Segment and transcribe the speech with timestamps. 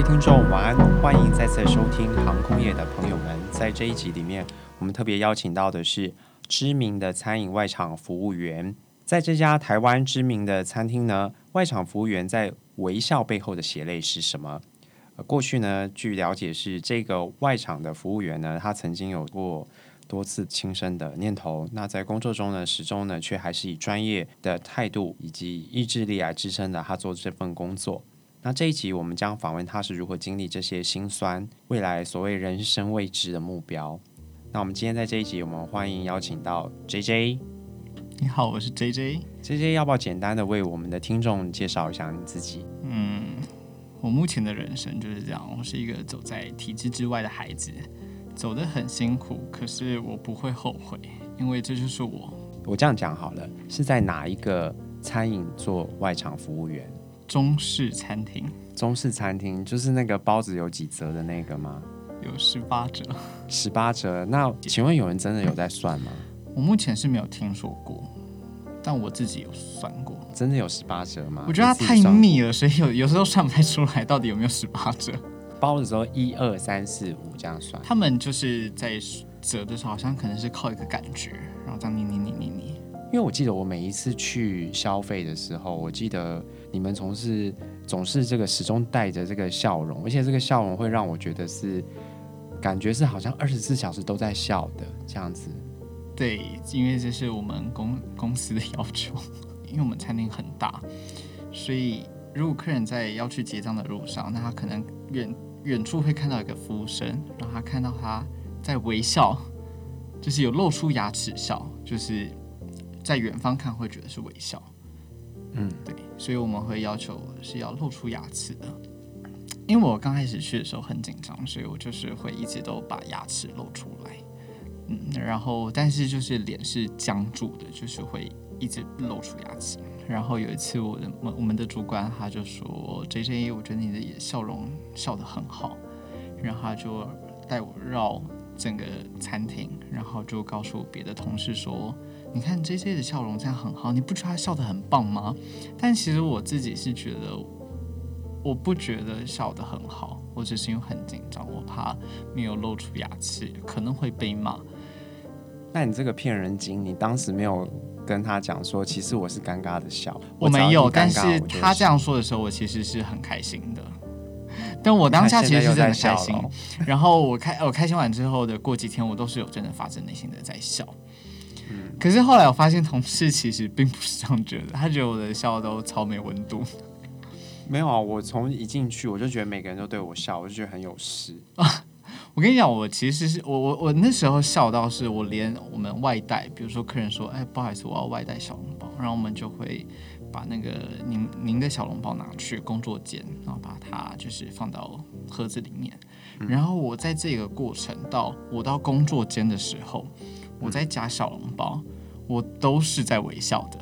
[0.00, 3.38] 位听众晚安，欢迎再次收听航空业的朋友们。
[3.52, 4.46] 在这一集里面，
[4.78, 6.14] 我们特别邀请到的是
[6.48, 8.74] 知名的餐饮外场服务员。
[9.04, 14.62] 在这家台湾知名的餐厅呢，外场服务员在微笑背后的血泪是什么？
[15.16, 19.68] 呃，过去呢，据了解是这个外场的服务员呢，他曾经有过
[20.08, 21.68] 多次轻生的念头。
[21.72, 28.02] 那在工作中呢，始终呢，却还是以专业的态度以及意志力来支撑的他做这份工作。
[28.42, 34.00] 那这一集我们将访问他是如何经历这些辛酸，未来所谓人生未知的目标。
[34.50, 37.38] 那我们今天在这一集，我们欢迎邀请到 J J。
[38.18, 39.20] 你好，我是 J J。
[39.42, 42.64] J J，要不要简单的为我们的听众介绍一下你自己？
[42.82, 43.36] 嗯，
[44.00, 47.70] 我目前的人生就是这样，我是一个走在体制之外的孩子，
[48.34, 50.98] 走得很辛苦，可是我不会后悔，
[51.38, 52.32] 因为这就是我。
[52.64, 56.90] 我这样讲好了，是在哪一个餐饮做外场服务员？
[57.30, 61.80] 中式餐厅，中式餐厅就是那个包子有几折的那个吗？
[62.22, 63.04] 有十八折，
[63.46, 64.24] 十八折。
[64.24, 66.10] 那请问有人真的有在算吗？
[66.56, 68.02] 我目前是没有听说过，
[68.82, 71.44] 但我自己有算过，真的有十八折吗？
[71.46, 75.12] 我觉得它太密了，所以有有时候算不太出来到底有没有十八折。
[75.60, 78.98] 包的时候一二三四五这样算，他们就是在
[79.40, 81.30] 折的时候，好像可能是靠一个感觉，
[81.64, 82.59] 然后这样捏捏捏捏捏。
[83.12, 87.52] 因为我记得我每一次去消费的时候，我记得你们从事
[87.84, 91.84] 总是这个始终带着这个笑容，而且这个笑容会让我觉得是
[92.62, 95.50] 感觉是好像二十四小时都在笑的这样子。
[96.14, 96.40] 对，
[96.72, 99.12] 因为这是我们公公司的要求，
[99.66, 100.80] 因为我们餐厅很大，
[101.50, 108.24] 所以如果客人在要去结账的路上，那他可能远远处会看到一个服务生，让他看到他
[108.62, 109.36] 在微笑，
[110.20, 112.30] 就是有露出牙齿笑，就是。
[113.02, 114.62] 在远方看会觉得是微笑，
[115.52, 118.66] 嗯，对，所以我们会要求是要露出牙齿的。
[119.66, 124.16] 因为我刚开始去的时候很紧张，所以我就是会一直都把牙齿露出来，
[124.88, 129.78] 嗯，然后但是就是脸是僵住的，就是会一直露出牙齿。
[130.08, 135.76] 然后有一次我的我们的主管他就说：“J J，我觉得你的笑容笑得很好。”
[136.42, 137.08] 然后他就
[137.48, 138.20] 带我绕
[138.56, 138.84] 整个
[139.20, 141.94] 餐厅，然后就告诉别的同事说。
[142.32, 145.34] 你看 J J 的笑容这样很好，你不觉得他笑得很棒吗？
[145.78, 147.36] 但其实我自己是觉得，
[148.44, 151.96] 我不觉得笑得很好，我只是因为很紧张，我怕
[152.34, 154.58] 没有露出牙齿可能会被骂。
[155.72, 157.68] 那你这个骗人精，你当时没有
[158.06, 160.90] 跟他讲说，其实我是尴尬的笑，我没有。
[160.90, 163.82] 但是他这样说的时候，我其实是很开心的。
[164.82, 166.34] 但我当下其实是真的开心。
[166.86, 170.84] 然后我开我开心完之后的过几天，我都是有真的发自内心的在笑。
[171.98, 176.62] 可是后来我发现同事其实并不是这样觉得，他觉得我的笑都超没温度。
[177.68, 181.84] 没有啊，我从一进去我就觉得每个人都对我笑，我就觉得很有事啊。
[182.34, 189.86] 我跟你讲，我其实是我我我那时候笑到是我连我们外带，比如说客人说，哎，不好意思，我要外带小笼包，然后我们就会
[190.32, 194.98] 把那个您您的小笼包拿去工作间，然后把它就是放到
[195.28, 195.96] 盒子里面，
[196.48, 200.04] 然后我在这个过程到我到工作间的时候。
[200.60, 201.82] 我在夹小笼包，
[202.26, 203.78] 我都是在微笑的，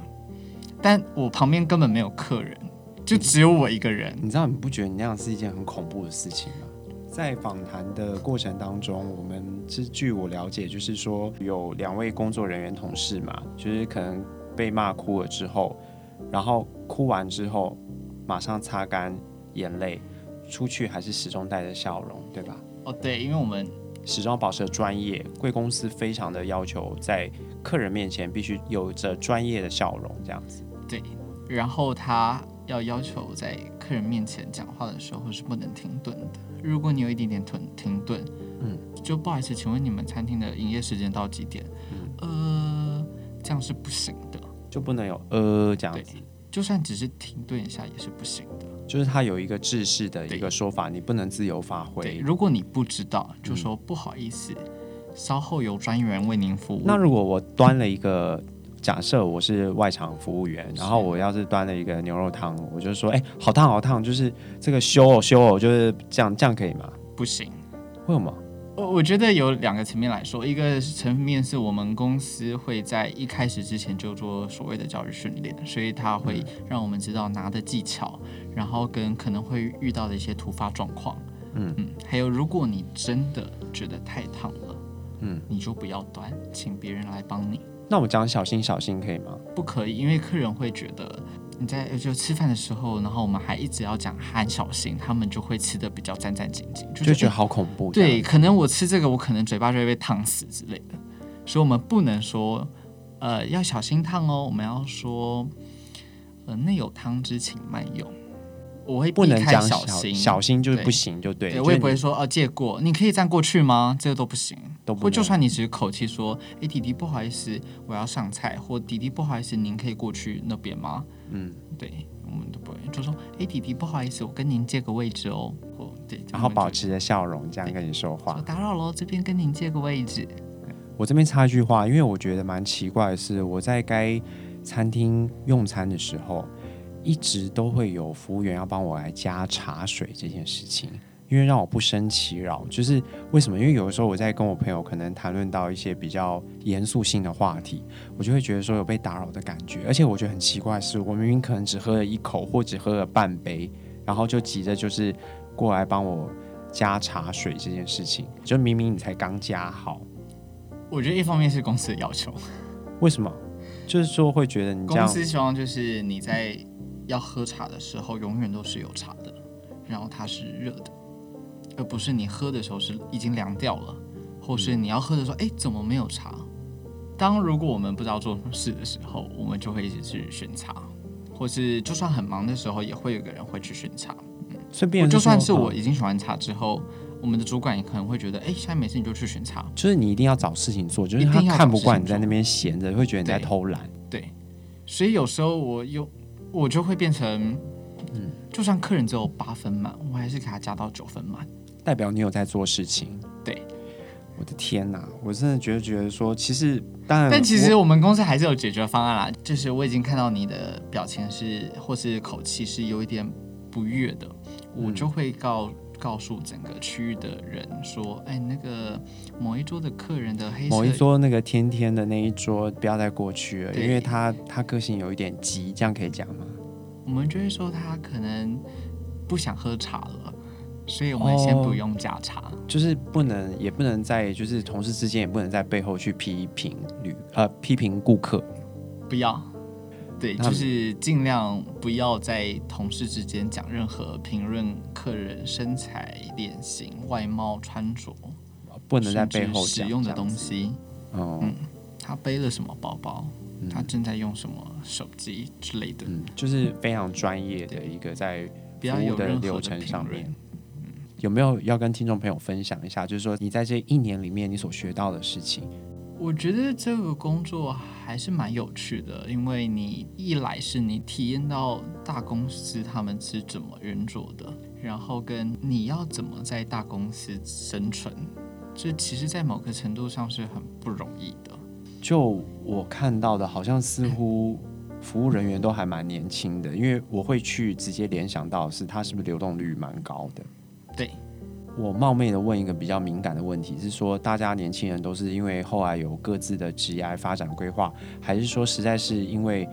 [0.81, 2.56] 但我旁边根本没有客人，
[3.05, 4.16] 就只有我一个人。
[4.22, 6.69] 你知道你不觉得你那样是一件很恐怖的事情吗？
[7.11, 14.25] 在访谈的过程当中，我们是据我了解，就是说有两位工作人员同事嘛，就是可能
[14.55, 15.77] 被骂哭了之后，
[16.31, 17.77] 然后哭完之后
[18.27, 19.17] 马上擦干
[19.55, 20.00] 眼泪，
[20.49, 22.56] 出去还是始终带着笑容，对吧？
[22.84, 23.67] 哦，对，因为我们。
[24.09, 27.31] 始终保持专业，贵公司非常的要求，在
[27.63, 30.65] 客人面前必须有着专业的笑容，这样子。
[30.89, 31.03] 对，
[31.47, 36.41] 然后他要要求在客人面前讲话的时候是不能停顿的。
[36.65, 38.25] 如果你有一点点停停顿，
[38.63, 41.63] 嗯，就不好意思，请问你们餐厅的营业时间到几点？
[41.93, 43.07] 嗯，呃，
[43.45, 46.15] 这样是不行的，就不能有呃这样子。
[46.58, 48.66] 就算只是停顿一下也是不行的。
[48.84, 52.02] 就是它有一个制式的一个说法，你不能自由发挥。
[52.02, 54.52] 对，如果你不知道，就说不好意思，
[55.14, 56.82] 稍后有专员为您服务。
[56.84, 58.43] 那如果我端了一个，
[58.82, 66.90] 假设我是外场服务员，然后我要是端了一个牛肉汤，我就说，哎，好烫好烫，就是这个修哦修哦，就是这样这样可以吗？
[67.14, 67.52] 不行，
[68.08, 68.34] 为什么？
[68.79, 78.21] 我我觉得有两个层面来说，一个层面是我们公司会在一开始之前就做所谓的教育训练，所以他会让我们知道拿的技巧，
[78.55, 81.21] 然后跟可能会遇到的一些突发状况，
[81.55, 84.77] 嗯嗯，还有如果你真的觉得太烫了，
[85.23, 87.61] 嗯，你就不要端，请别人来帮你。
[87.91, 89.37] 那我讲小心小心可以吗？
[89.57, 91.21] 不可以，因为客人会觉得
[91.58, 97.90] 你在就吃饭的时候，然后我们还一直要讲喊小心，他们就会吃的比较战战兢兢，就觉得好恐怖。
[97.90, 100.94] 对，可能我吃这个，我可能嘴巴就会被烫死之类的，
[101.44, 102.66] 所以我们不能说，
[103.19, 105.49] 呃，要小心烫哦，我们要说，
[106.46, 108.08] 呃，内有汤汁请慢用。
[108.87, 111.50] 我会不能讲小心，小心就是不行，就对。
[111.50, 113.94] 对我也不会说哦，借过，你可以站过去吗？
[114.00, 114.56] 这个都不行，
[114.87, 115.10] 都不。
[115.10, 121.05] 就算你只是口气说，哎，弟弟不好意思，我要上菜，或弟弟不好意思，您可以过去那边吗？
[121.31, 128.41] 嗯，对，我们都不会，就说，哎，弟弟不好意思，我跟您借个位置哦，哦对，然后保持着笑容这样跟你说话。
[128.47, 130.27] 打扰了，这边跟您借个位置。
[130.97, 134.21] 我这边插一句话，因为我觉得蛮奇怪的是，我在该
[134.63, 136.45] 餐厅用餐的时候。
[137.05, 140.91] 一直都会有服务员要帮我来加茶水这件事情，
[141.29, 142.67] 因为让我不生其扰。
[142.69, 143.03] 就是
[143.33, 143.59] 为什么？
[143.59, 147.85] 因为有的时候我在跟我朋友可能谈论到一些比较严肃性的话题，
[148.17, 149.81] 我就会觉得说有被打扰的感觉。
[149.87, 153.71] 而且我觉得很奇怪的是，我明明可能只喝了一口或只喝了半杯，
[154.05, 155.15] 然后就急着就是
[155.55, 156.31] 过来帮我
[156.73, 160.01] 加茶水这件事情，就明明你才刚加好。
[160.91, 162.33] 我觉得一方面是公司的要求，
[163.01, 163.33] 为什么？
[163.87, 166.59] 就是说会觉得你公司希望就是你在。
[167.07, 169.35] 要喝茶的时候，永远都是有茶的，
[169.87, 170.93] 然后它是热的，
[171.79, 173.97] 而不是你喝的时候是已经凉掉了，
[174.43, 176.35] 或是你要喝的时候，哎，怎么没有茶？
[177.17, 180.75] 当如果我们不知道做什么事的时候，我们就会一直去巡茶，
[181.33, 184.15] 或是就算很忙的时候，也会有个人会去巡茶。
[184.51, 186.83] 嗯，顺便就算是我已经选完茶之后，
[187.23, 193.89] 我们的主管也可能会觉得，哎，现在没事你就去巡茶，就是你一定要找事情做，就是他看不惯你在那边闲着，会觉得你在偷懒。
[194.11, 194.31] 对，
[194.85, 196.09] 所以有时候我有。
[196.51, 197.55] 我就会变成，
[198.15, 201.47] 嗯，就算客人只有八分满，我还是给他加到九分满，
[201.85, 203.19] 代表你有在做事情。
[203.45, 203.63] 对，
[204.39, 209.33] 我的天哪，我真的觉得觉得说，其实当然，但其实我们公司还是有解决方案啦。
[209.43, 213.29] 就是我已经看到你的表情是，或是口气是有一点
[213.71, 214.29] 不悦的，
[214.77, 219.01] 我就会告告诉整个区域的人说，哎，那个
[219.41, 226.47] 某一桌的客人的黑某一桌那个天天的那一桌不要再过去了，因为他他个性有一点急，这样可以讲吗？
[227.05, 228.57] 我们就会说他可能
[229.27, 230.35] 不想喝茶了，
[230.88, 238.43] 所以我们先不用加茶，就是不能也不能在就是同事之间也不能在背后去批评旅呃批评顾客，
[239.08, 239.40] 不要。
[240.19, 248.12] 对，就是尽量不要在同事之间讲任何评论客人身材、脸型、外貌、穿着，
[248.88, 250.73] 不能在背后使用的东西。
[251.12, 251.55] 哦，嗯，
[252.00, 253.25] 他背了什么包包？
[253.70, 256.05] 他正在用什么手机之类的？
[256.08, 258.44] 嗯，就是非常专业的一个在
[258.81, 260.34] 服务的流程上面。
[261.19, 263.06] 嗯，有没有要跟听众朋友分享一下？
[263.06, 265.65] 就是说你在这一年里面你所学到的事情。
[266.20, 278.12] 我觉得这个工作还是蛮有趣的，因为你一来是你体验到大公司他们是怎么运作的，然后跟你要怎么在大公司生存，
[278.75, 281.56] 这其实，在某个程度上是很不容易的。
[282.03, 284.59] 就我看到的，好像似乎
[285.00, 290.44] 服务人员都还蛮年轻的，因为我会去直接联想到是他是不是流动率蛮高的。
[290.99, 291.11] 对。
[291.79, 299.69] 我冒昧的问一个比较敏感的问题，是说大家年轻人都是因为后来有各自的职业发展规划，还是说实在是因为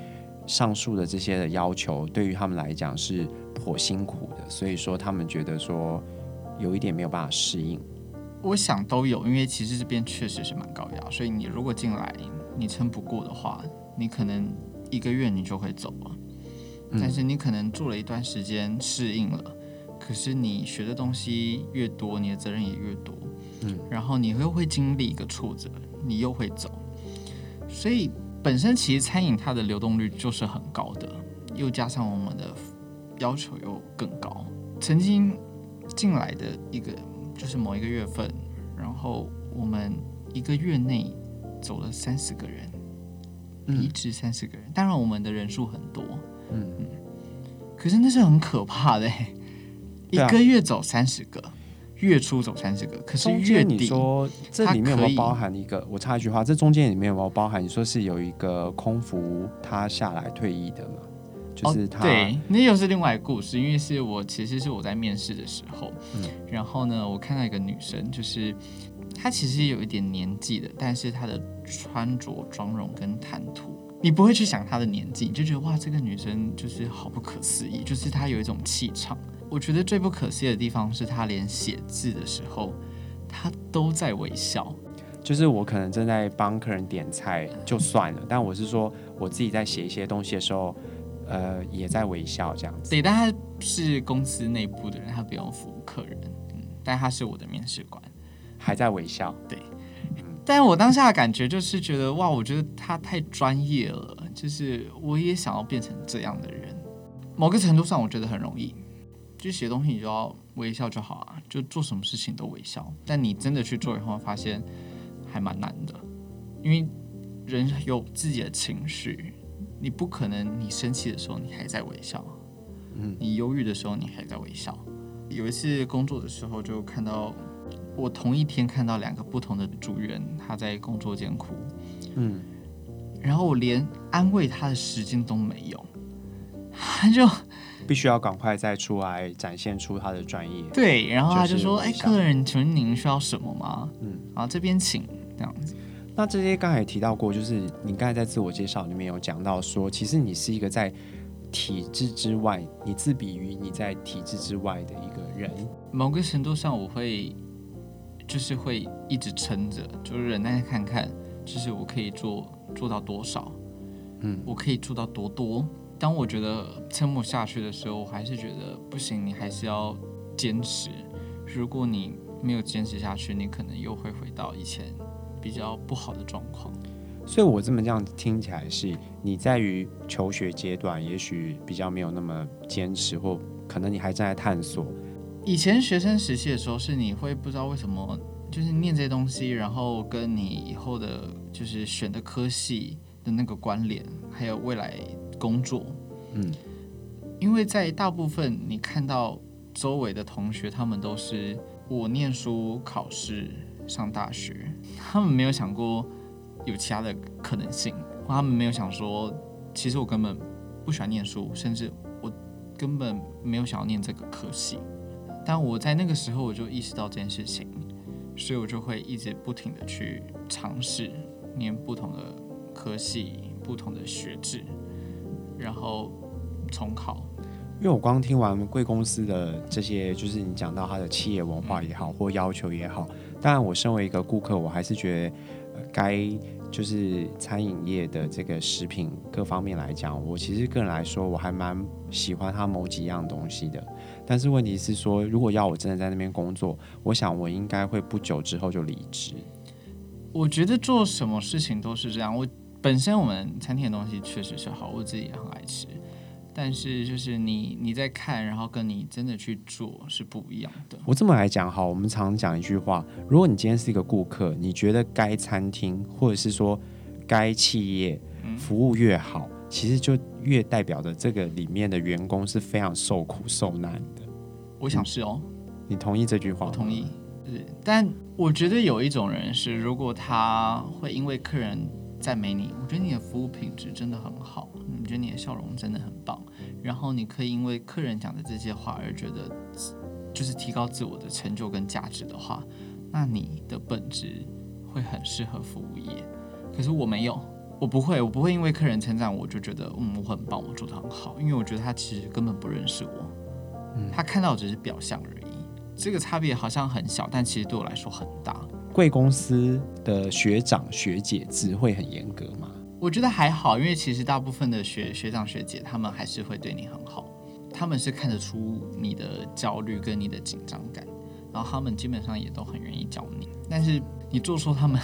[0.45, 5.99] 上述的这些的要求对于他们来讲是颇辛苦的，所以说他们觉得说
[6.59, 7.81] 有一点没有办法适应。
[8.43, 12.13] 我想都有，因为其实这边确实是蛮高压，所以你如果进来
[12.55, 13.63] 你撑不过的话，
[13.97, 14.47] 你可能
[14.91, 16.11] 一个月你就会走了，
[16.91, 19.54] 但是你可能住了一段时间适应了。
[19.99, 23.15] 可是你学的东西越多，你的责任也越多，
[23.61, 25.69] 嗯，然后你又会经历一个挫折，
[26.03, 26.69] 你又会走，
[27.67, 28.11] 所以
[28.43, 31.09] 本身其实餐饮它的流动率就是很高的，
[31.55, 32.53] 又加上我们的
[33.19, 34.45] 要求又更高。
[34.79, 35.35] 曾经
[35.95, 36.91] 进来的一个
[37.35, 38.29] 就是某一个月份，
[38.77, 39.93] 然后我们
[40.33, 41.15] 一个月内
[41.61, 42.69] 走了三十个人，
[43.65, 46.03] 离职三十个人，当然我们的人数很多，
[46.51, 46.69] 嗯。
[46.77, 46.85] 嗯，
[47.77, 49.09] 可是那是很可怕的。
[50.11, 51.41] 一个月走三十个，
[51.95, 55.85] 月初走三十个，可是月底你说这里面有没有包含一个？
[55.89, 57.63] 我插一句话，这中间里面有没有包含？
[57.63, 60.95] 你说是有一个空服他下来退役的吗？
[61.55, 63.57] 就是他，对，那又是另外一个故事。
[63.57, 65.93] 因为是我其实是我在面试的时候，
[66.51, 68.53] 然后呢，我看到一个女生，就是
[69.15, 79.17] 她其实有一点年纪的，但是她的穿着、妆容跟谈吐，你不会去想她的年纪，你就觉得哇，这个女生就是好不可思议，就是她有一种气场。
[79.55, 82.73] 我觉得最不可思议的地方是他连写字的时候，
[83.25, 84.75] 他都在微笑。
[85.23, 90.75] 就是我可能正在帮客人点菜就算了，但我是说我自己在写一些东西的时候，
[91.29, 92.89] 呃也在微笑这样子。
[92.89, 96.19] 对，但他是公司内部的人，他不用服务客人，
[96.53, 98.03] 嗯，但他是我的面试官，
[98.59, 99.33] 还在微笑。
[99.47, 99.57] 对
[100.43, 106.75] 但我当下的感觉就是觉得哇，我觉得他太专业了，就是我也想要变成这样的人。
[107.37, 108.75] 某个程度上，我觉得很容易，
[109.37, 112.91] 就写东西你就要微笑就好啊，就做什么事情都微笑。
[113.05, 114.63] 但你真的去做以后，发现
[115.31, 115.93] 还蛮难的，
[116.63, 116.87] 因为
[117.45, 119.33] 人有自己的情绪，
[119.79, 122.25] 你不可能你生气的时候你还在微笑，
[122.95, 124.77] 嗯，你忧郁的时候你还在微笑。
[125.29, 127.33] 有一次工作的时候就看到。
[127.97, 131.55] 我同一天看到两个不同的组员，他在工作间哭，
[132.17, 132.41] 嗯，
[133.21, 135.85] 然后我连安慰他的时间都没有，
[137.05, 137.27] 他就
[137.87, 140.63] 必须要赶快再出来展现出他的专业。
[140.73, 143.89] 对，然后他就说：“哎，客人，请问您需要什么吗？
[144.01, 145.07] 嗯，啊，这边请。”
[145.37, 145.75] 这样子，
[146.15, 150.91] 那这些刚才也提到过，就是你刚才在自我介绍里面有讲到说，其实你是一个在
[151.51, 155.51] 体制之外，你自比于你在体制之外的一个人。
[155.91, 157.35] 某个程度上，我会
[158.25, 161.11] 就是会一直撑着，就是忍耐看看，
[161.43, 163.51] 就是我可以做做到多少，
[164.21, 165.67] 嗯，我可以做到多多。
[166.05, 169.97] 当我觉得撑不下去的时候，我还是觉得不行，你还是要
[170.37, 170.91] 坚持。
[171.47, 174.85] 如果你没有坚持下去，你可能又会回到以前
[175.41, 176.71] 比较不好的状况。
[177.25, 184.85] 所以我这么这样听起来是，你在于求学阶段，也许比较没有那么坚持，或可能你还正在探索。
[185.43, 188.15] 以前学生时期的时候，是你会不知道为什么，
[188.51, 194.99] 就是念这些东西，然后跟你以后的，就是选的科系的那个关联，还有未来
[195.45, 195.85] 工作。
[196.33, 196.51] 嗯，
[197.39, 199.39] 因为在大部分你看到
[199.75, 201.55] 周围的同学，他们都是
[201.87, 203.51] 我念书、考试、
[203.87, 206.03] 上大学，他们没有想过
[206.65, 207.93] 有其他的可能性，
[208.25, 209.31] 或他们没有想说，
[209.71, 210.35] 其实我根本
[210.83, 211.91] 不喜欢念书，甚至
[212.23, 212.31] 我
[212.75, 214.79] 根本没有想要念这个科系。
[215.45, 217.69] 但我在那个时候我就意识到这件事情，
[218.35, 221.11] 所以我就会一直不停的去尝试
[221.55, 222.35] 念不同的
[222.73, 224.63] 科系、不同的学制，
[225.57, 226.11] 然后
[226.71, 227.25] 重考。
[227.79, 233.05] 因为我刚听完贵公司的这些，就是你讲到他的企业文化也好，或要求也好，
[233.41, 235.35] 当然我身为一个顾客，我还是觉得，
[235.75, 236.25] 呃，该
[236.71, 243.85] 就是餐饮业的这个食品各方面来讲，我其实个人来说，我还蛮喜欢它某几样东西的。
[244.25, 249.35] 但是问题是说，如果要我真的在那边工作，我想我应该会不久之后就离职。
[250.31, 252.35] 我觉得做什么事情都是这样。
[252.35, 252.47] 我
[252.85, 255.87] 本身我们餐厅的东西确实是好，我自己也很爱吃。
[256.53, 260.95] 但是就是你你在看，然后跟你真的去做是不一样的。
[261.03, 266.79] 我这么来讲哈，我们常讲一句话：如果你今天是一个顾客，你觉得该餐厅或者是说
[267.27, 268.21] 该企业
[268.55, 274.21] 服务越好，其实就越代表着这个里面的员工是非常受苦受难的。
[274.79, 275.41] 我想是哦，
[275.87, 276.67] 你同意这句话？
[276.67, 277.07] 我同意。
[277.47, 281.89] 是，但我觉得有一种人是，如果他会因为客人
[282.19, 286.43] 赞美你，我觉得你的服务品质真的很好，我觉得你的笑容真的很棒，
[286.81, 289.49] 然后你可以因为客人讲的这些话而觉得
[290.33, 292.63] 就是提高自我的成就跟价值的话，
[293.11, 294.45] 那你的本质
[294.87, 296.23] 会很适合服务业。
[296.75, 297.39] 可是我没有，
[297.79, 303.31] 我不会，我不会因为客人称赞我就觉得嗯我很棒，我做的很好，因为我觉得他其实根本不认识我，
[303.97, 305.45] 嗯他看到只是表象而已。
[305.95, 308.67] 这个差别好像很小，但其实对我来说很大。
[308.95, 312.71] 贵公司的学长学姐制会很严格吗？
[312.97, 317.29] 我觉得还好，因为其实大部分的学学长学姐他们还是会对你很好，
[317.73, 321.05] 他们是看得出你的焦虑跟你的紧张感，
[321.51, 323.49] 然后他们基本上也都很愿意教你。
[323.69, 324.97] 但是你做错，他们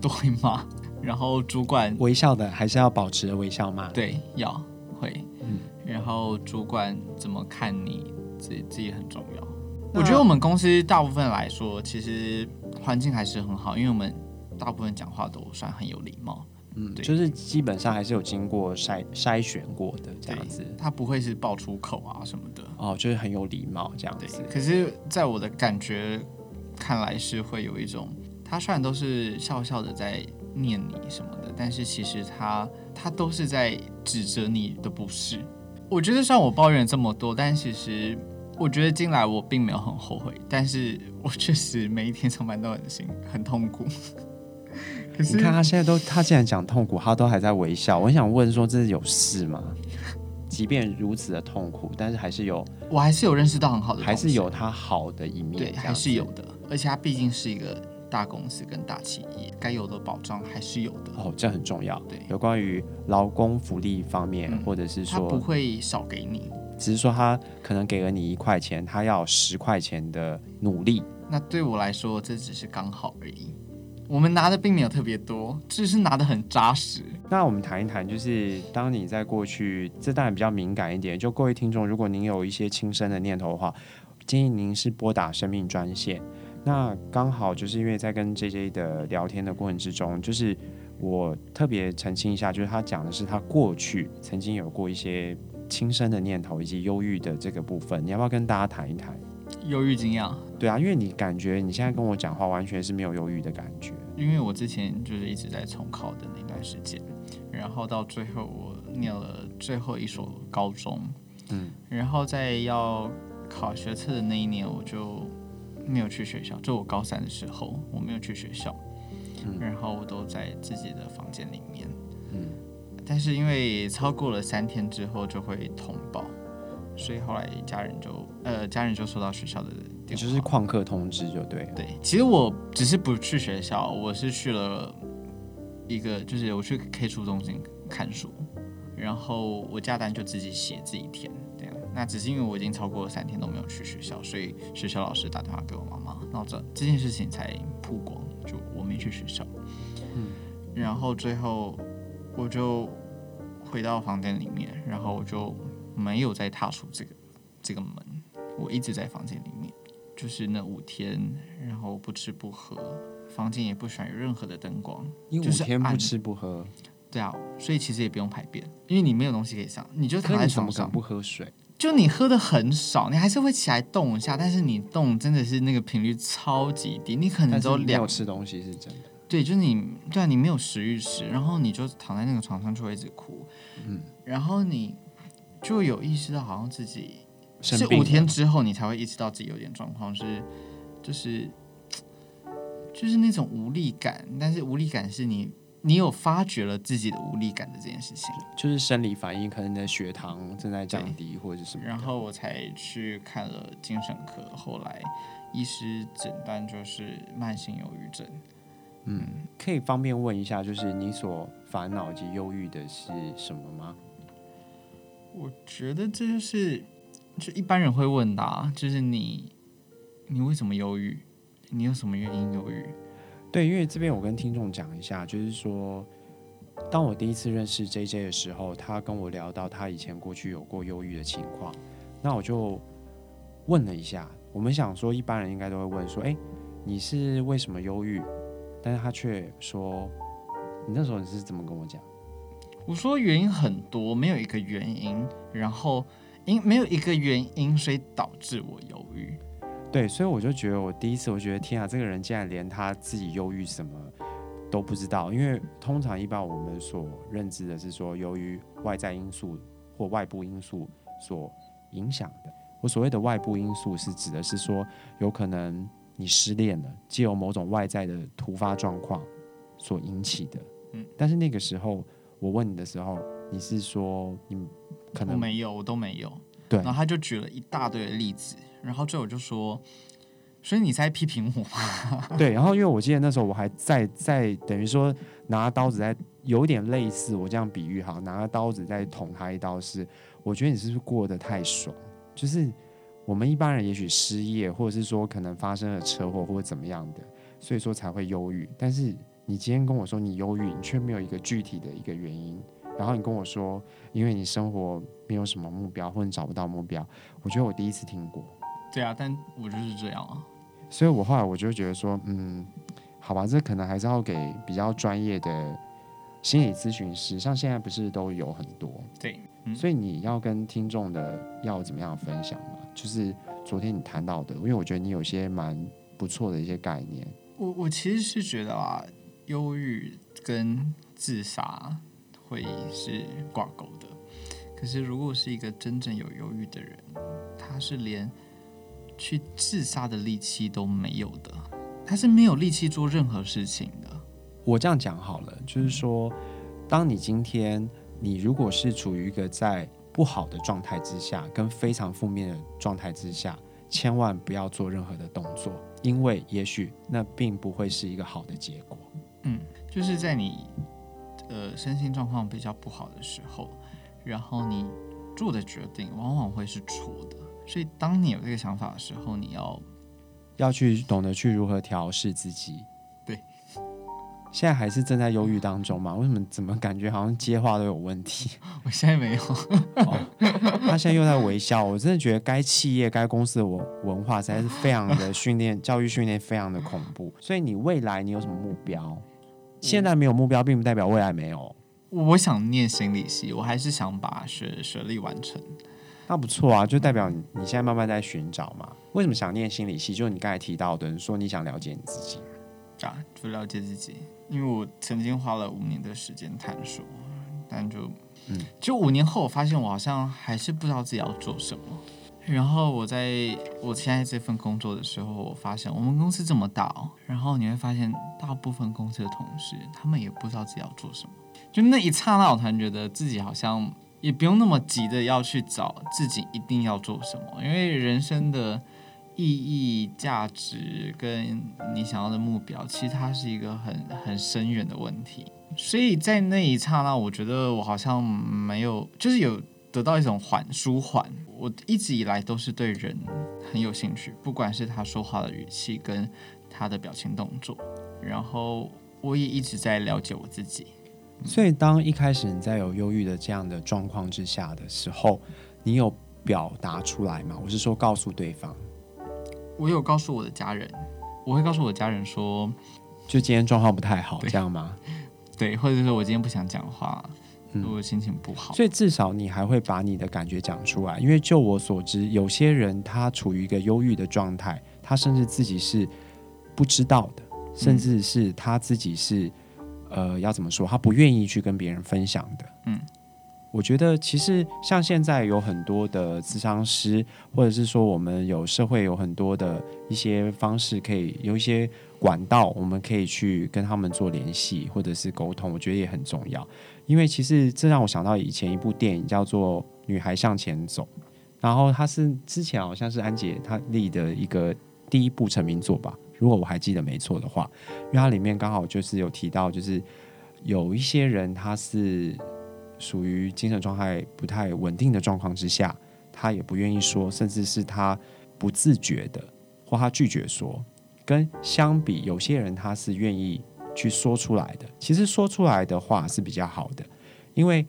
[0.00, 0.64] 都会骂，
[1.02, 4.50] 然后主管微笑的还是要保持微笑吗？，对要
[4.98, 9.46] 会，嗯然后主管怎么看你，自己，自己很重要。
[9.94, 12.46] 那我觉得我们公司大部分来说，其实
[12.82, 14.12] 环境还是很好，因为我们
[14.58, 16.44] 大部分讲话都算很有礼貌。
[16.74, 20.66] 嗯，对就是基本上还是有经过筛筛选过的这样子。
[20.76, 22.64] 他不会是爆粗口啊什么的。
[22.76, 26.20] 哦，就是很有礼貌这样子。，可是在我的感觉
[26.76, 28.08] 看来是会有一种，
[28.44, 35.38] 他虽然都是笑笑的在念你什么的，但是其实他他都是在指责你的不是。
[35.88, 38.18] 我觉得虽然我抱怨这么多，但其实
[38.58, 43.84] 我觉得进来我并没有很后悔，但是我确实每一天上班都很辛很痛苦。
[45.16, 47.98] 可是你看他现在都，他既然讲痛苦，他都还在微笑。
[47.98, 49.62] 我很想问说，这是有事吗？
[50.48, 56.44] 即便如此的痛苦，但是还是有，我还是有认识到很好的，还是有他好的一面，对，还是有的。
[56.70, 61.12] 而且他毕竟是一个大公司跟大企业，该有的保障还是有的。
[61.16, 61.98] 哦，这很重要。
[62.08, 66.50] 对有关于劳工福利方面，嗯或者是他不，会少给你。
[66.84, 71.02] 只是说他可能给了你一块钱，他要十块钱的努力。
[71.30, 73.54] 那对我来说，这只是刚好而已。
[74.06, 77.00] 我们拿的并没有特别多，只是拿的很扎实。
[77.30, 81.18] 那我们谈一谈，就是当你在过去，这当然比较敏感一点。
[81.18, 83.72] 就各位听众，如果您有一些轻生的念头的话，
[84.26, 86.20] 建议您是拨打生命专线。
[86.64, 90.54] 那刚好就是因为在跟 J J 的聊天的过程之中，就是
[91.00, 95.34] 我特别澄清一下，就是他讲的是他过去曾经有过一些
[95.74, 99.18] 轻生的念头以及忧郁的这个部分，你要不要跟大家谈一谈？
[99.66, 103.92] 忧郁惊讶，对啊，因为你感觉你现在跟我讲话完全是没有忧郁的感觉。
[104.16, 107.02] 因为我之前就是一直在重考的那段时间，
[107.50, 111.00] 然后到最后我念了最后一所高中，
[111.50, 113.10] 嗯，然后在要
[113.50, 115.26] 考学测的那一年，我就
[115.84, 116.56] 没有去学校。
[116.60, 118.74] 就我高三的时候，我没有去学校，
[119.44, 121.60] 嗯然后我都在自己的房间里
[123.06, 126.24] 但是因为超过了三天之后就会通报，
[126.96, 129.68] 所以后来家人就呃家人就收到学校的
[130.06, 131.68] 电话，就是旷课通知就对。
[131.76, 134.94] 对，其实我只是不去学校，我是去了
[135.88, 138.30] 一个，就是我去 K 书中心看书，
[138.96, 141.74] 然后我假单就自己写自己填，这样。
[141.94, 149.46] 那只是因为我已经超过三天都没有去学校，所以学校老师打电话给我妈妈，然后这这件事情才曝光，就我没去学校。
[150.16, 150.28] 嗯，
[150.74, 151.78] 然后最后
[152.36, 152.88] 我就
[153.64, 155.54] 回到房间里面，然后我就
[155.94, 157.14] 没有再踏出这个
[157.62, 157.94] 这个门，
[158.58, 159.72] 我一直在房间里面。
[160.16, 161.20] 就是那五天，
[161.60, 162.76] 然后不吃不喝，
[163.28, 165.04] 房间也不喜欢有任何的灯光。
[165.28, 166.64] 因为五天不吃不喝，
[167.10, 171.52] 对啊，所以其实也不用排便，因为你没有东西可以上，你就躺在床上不喝水？
[171.76, 179.10] 就你喝的很少，你还是会起来动一下，但是你动真的是那个频率超级低，你可能但是只有两没有吃东西是真的。
[179.34, 183.44] 对，就是你对啊，你没有食欲时，然后你就躺在那个床上就会一直哭，
[183.84, 184.94] 嗯，然后你
[185.60, 187.26] 就有意识到好像自己
[187.60, 190.40] 是五天之后你才会意识到自己有点状况，是
[191.02, 191.50] 就是
[192.94, 195.50] 就是那种无力感，但是无力感是你
[195.82, 201.84] 你有发觉了自己的无力感的这件事情，就是生理反应，可能你的血糖正在降低或者什么。
[201.84, 205.02] 然后我才去看了精神科，后来
[205.52, 208.24] 医师诊断就是慢性忧郁症。
[209.04, 209.22] 嗯，
[209.58, 213.94] 可以方便问一下，就是你所烦恼及忧郁的是什么吗？
[215.34, 216.82] 我觉得这就是
[217.38, 219.52] 就一般人会问的、啊，就是你
[220.28, 221.18] 你为什么忧郁？
[221.70, 222.86] 你有什么原因忧郁？
[223.50, 226.06] 对，因为这边我跟听众讲一下，就是说，
[226.90, 231.74] 当我第一次认识 J J 的时候，他跟我聊到他以前过去有过忧郁的情况，
[232.22, 232.80] 那我就
[233.66, 234.30] 问了一下。
[234.52, 236.36] 我们想说，一般人应该都会问说，哎，
[236.84, 238.22] 你是为什么忧郁？
[238.84, 240.06] 但是他却说，
[240.86, 241.98] 你那时候你是怎么跟我讲？
[242.86, 246.04] 我说原因很多，没有一个原因，然后
[246.44, 249.38] 因没有一个原因，所以导致我忧郁。
[249.90, 253.98] 对，所以我就觉得，我第一次我觉得，天啊，这个人竟然连他自己忧郁什么
[254.70, 255.32] 都不知道。
[255.32, 259.58] 因为通常一般我们所认知的是说，由于外在因素
[259.96, 260.86] 或外部因素
[261.22, 261.50] 所
[261.92, 262.52] 影响的。
[262.82, 264.86] 我所谓的外部因素是指的是说，
[265.20, 269.22] 有可能你失恋了，借由某种外在的突发状况
[269.78, 270.60] 所引起的。
[270.92, 272.04] 嗯，但是那个时候
[272.38, 273.18] 我问你的时候，
[273.50, 274.66] 你是说你
[275.12, 276.32] 可能我没有，我都没有。
[276.68, 279.80] 对然后他就举了一大堆的例子，然后最后就说，
[280.62, 282.28] 所以你在批评我吗？
[282.38, 285.14] 对，然后因为我记得那时候我还在在等于说
[285.46, 290.06] 拿刀子在有点类似我这样比喻哈，拿个刀子在捅他一刀是，
[290.42, 291.94] 我觉得你是不是过得太爽？
[292.34, 292.72] 就是
[293.24, 297.20] 我们一般人也许失业，或者是说可能发生了车祸或者怎么样的，
[297.58, 298.68] 所以说才会忧郁。
[298.76, 299.14] 但是
[299.46, 302.60] 你今天跟我说你忧郁，你却没有一个具体的一个原因，
[302.98, 303.82] 然后你跟我说，
[304.12, 307.06] 因为你生活没有什么目标，或者找不到目标，
[307.42, 308.44] 我觉得我第一次听过。
[308.92, 310.44] 对啊，但我就是这样啊。
[310.90, 312.64] 所以我后来我就觉得说，嗯，
[313.18, 315.78] 好吧，这可能还是要给比较专业的
[316.42, 322.73] 心理咨询师，像现在不是都有很多，对，嗯所以你要跟听众的要怎么样分享嘛？
[322.94, 325.76] 就是昨天你谈到的，因为我觉得你有些蛮
[326.16, 327.26] 不错的一些概念，
[327.56, 329.04] 我我其实是觉得啊，
[329.46, 332.00] 忧郁跟自杀
[332.48, 334.06] 会是挂钩的。
[334.76, 336.98] 可是如果是一个真正有忧郁的人，
[337.58, 338.30] 他是连
[339.16, 341.52] 去自杀的力气都没有的，
[342.04, 344.08] 他是没有力气做任何事情的。
[344.64, 346.32] 我这样讲好了，就是说，
[346.88, 347.88] 当你今天
[348.20, 353.58] 你如果是处于一个在不好的状态之下，跟非常负面的状态之下，
[353.90, 355.72] 千万不要做任何的动作。
[356.02, 358.96] 因为也许那并不会是一个好的结果。
[359.42, 359.58] 嗯，
[359.90, 360.68] 就是在你
[361.48, 363.70] 呃身心状况比较不好的时候，
[364.22, 364.86] 然后你
[365.36, 367.36] 做的决定往往会是错的。
[367.66, 369.82] 所以当你有这个想法的时候，你要
[370.58, 372.84] 要去懂得去如何调试自己。
[374.54, 376.14] 对，现在还是正在忧郁当中嘛？
[376.14, 378.50] 为什么怎么感觉好像接话都有问题？
[378.86, 379.42] 我现在没有。
[379.96, 380.16] 哦，
[380.86, 381.82] 他现在又在微笑。
[381.82, 387.34] 我真的觉得该企业、该公司的文文化实在是非常的训练，教育训练非常的恐怖。
[387.40, 389.20] 所以你未来你有什么目标？
[389.80, 391.74] 现在没有目标，并不代表未来没有。
[392.10, 395.60] 我想念心理系，我还是想把学学历完成。
[396.28, 398.88] 那不错啊，就代表你你现在慢慢在寻找嘛。
[399.12, 400.14] 为什么想念心理系？
[400.14, 402.38] 就是你刚才提到的，说你想了解你自己
[403.02, 404.16] 啊，就了解自己。
[404.48, 407.04] 因为我曾经花了五年的时间探索，
[407.68, 408.10] 但就
[408.48, 411.84] 嗯，就五年后，我发现我好像还是不知道自己要做什么。
[412.44, 421.32] 然后我在我现在这份工作的时候，我发现我们公司这么大哦，然后你会发现大部分公司的同事他们也不知道自己要做什么。
[421.72, 423.92] 就那一刹那，我突然觉得自己好像。
[424.20, 428.80] 也不用那么急的要去找自己一定要做什么，因为人生的
[429.36, 431.60] 意义、价值跟
[431.94, 433.94] 你想要的目标，其实它是一个很
[434.24, 435.46] 很深远的问题。
[435.76, 441.28] 所以在那一刹那，我觉得我好像没有，就是有得到一种缓舒缓。
[441.56, 443.16] 我一直以来都是对人
[443.72, 446.28] 很有兴趣，不管是他说话的语气跟
[446.68, 447.76] 他的表情动作，
[448.20, 450.86] 然后我也一直在了解我自己。
[451.44, 455.40] 所以，当一开始你在有忧郁的这样的状况之下的时候，
[455.82, 456.12] 你有
[456.44, 457.58] 表达出来吗？
[457.62, 458.74] 我是说，告诉对方。
[459.78, 460.90] 我有告诉我的家人，
[461.44, 462.70] 我会告诉我的家人说，
[463.26, 464.96] 就今天状况不太好，这样吗？
[465.58, 467.24] 对，或者说我今天不想讲话，
[467.92, 468.74] 我心情不好。
[468.74, 476.08] 所以至少你还会把你的感觉讲出来，因为就我所知，有些人他处于一个忧郁的状态，他甚至自己是
[476.74, 477.42] 不知道的，
[477.74, 479.50] 甚至是他自己是。
[480.10, 480.86] 呃，要怎么说？
[480.86, 482.64] 他不愿意去跟别人分享的。
[482.86, 483.00] 嗯，
[483.74, 495.72] 我觉得其实像现在有很多的咨商师，或者是说我们有社会有很多的一些方式，可以有一些管道，我们可以去跟他们做联系或者是沟通。
[495.72, 496.64] 我觉得也很重要，
[497.06, 501.02] 因为其实这让我想到以前一部电影叫做《女孩向前走》，
[501.58, 504.72] 然后它是之前好像是安杰他立的一个
[505.10, 506.16] 第一部成名作吧。
[506.38, 507.68] 如果我还记得没错的话，
[508.04, 510.00] 因为它里面刚好就是有提到，就是
[510.62, 512.36] 有一些人他是
[512.98, 515.94] 属于精神状态不太稳定的状况之下，
[516.32, 518.18] 他也不愿意说，甚至是他
[518.58, 519.42] 不自觉的
[519.86, 520.84] 或他拒绝说。
[521.26, 523.60] 跟相比，有些人他是愿意
[523.94, 524.86] 去说出来的。
[524.98, 527.04] 其实说出来的话是比较好的，
[527.54, 527.86] 因为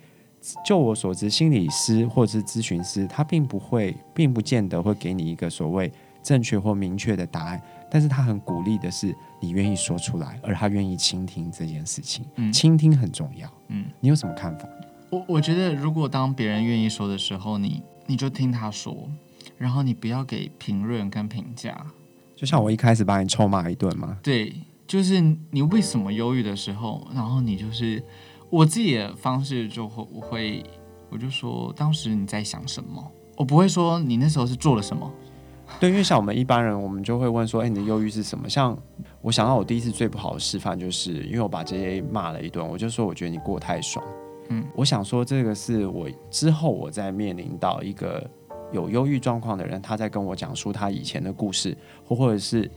[0.65, 5.91] 就我所知，心理师或者是咨询师，他并不会，并不见得会给你一个所谓
[6.23, 7.61] 正确或明确的答案。
[7.91, 12.25] 但是他很鼓励的是你愿意说出来，而他愿意倾听这件事情。
[12.35, 13.49] 嗯，倾听很重要。
[13.67, 14.67] 嗯，你有什么看法？
[15.09, 19.09] 我我觉得，如果当别人愿意说的时候，你你就听他说，
[19.57, 21.75] 然后你不要给评论跟评价。
[22.35, 24.17] 就像我一开始把你臭骂一顿吗？
[24.21, 24.53] 对，
[24.85, 28.03] 就是你为什么忧郁的时候，然后你就是
[28.49, 30.63] 我自己的方式就会我会
[31.09, 35.09] 我就说当时你在想什么，我不会说你那时候是做了什么。
[35.79, 38.77] 对，因为像我们一般人，我们就会问说：“哎，你的忧郁是什么？”像
[39.21, 44.05] 我想到我第一次最不好的示范，就是因为我把这些骂了一顿，我就说：“我觉得你过太爽。”
[44.49, 48.29] 嗯，我想说这个是我之后我在面临到一个
[48.71, 52.69] 有忧郁状况的人，他在跟我讲述他以前的故事，或或者是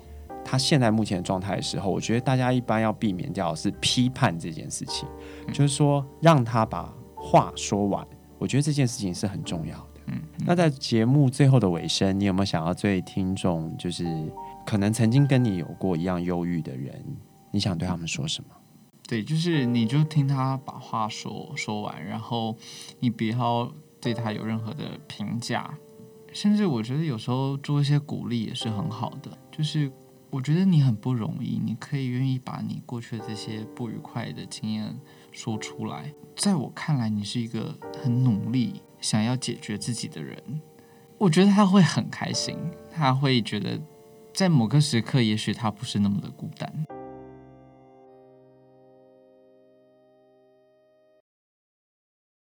[0.45, 5.09] 他现在目前的状态的时候，我觉得大家一般要避免掉是批判这件事情，
[5.53, 8.07] 就是说让他把话说完。
[8.39, 10.01] 我觉得这件事情是很重要的。
[10.07, 14.07] 嗯，那在节目最后的尾声，你有没有想要对听众，就是
[14.65, 17.05] 可能曾经跟你有过一样忧郁的人，
[17.51, 18.55] 你想对他们说什么？
[19.09, 22.55] 对，就是你就听他把话说说完，然后
[23.01, 25.79] 你不要对他有任何的评价，
[26.33, 29.37] 甚至我觉得有时候做一些鼓励也是很好的。
[29.51, 29.91] 就是
[30.29, 34.95] 我觉得你很不容易，你可以愿意把你过去的这些不愉快的经验
[35.33, 38.83] 说出来，在我看来，你是一个很努力。
[39.01, 40.37] 想要解决自己的人，
[41.19, 42.59] 我觉得他会很开心，
[42.91, 43.81] 他会觉得
[44.35, 46.85] 在某个时刻，也许他不是那么的孤单。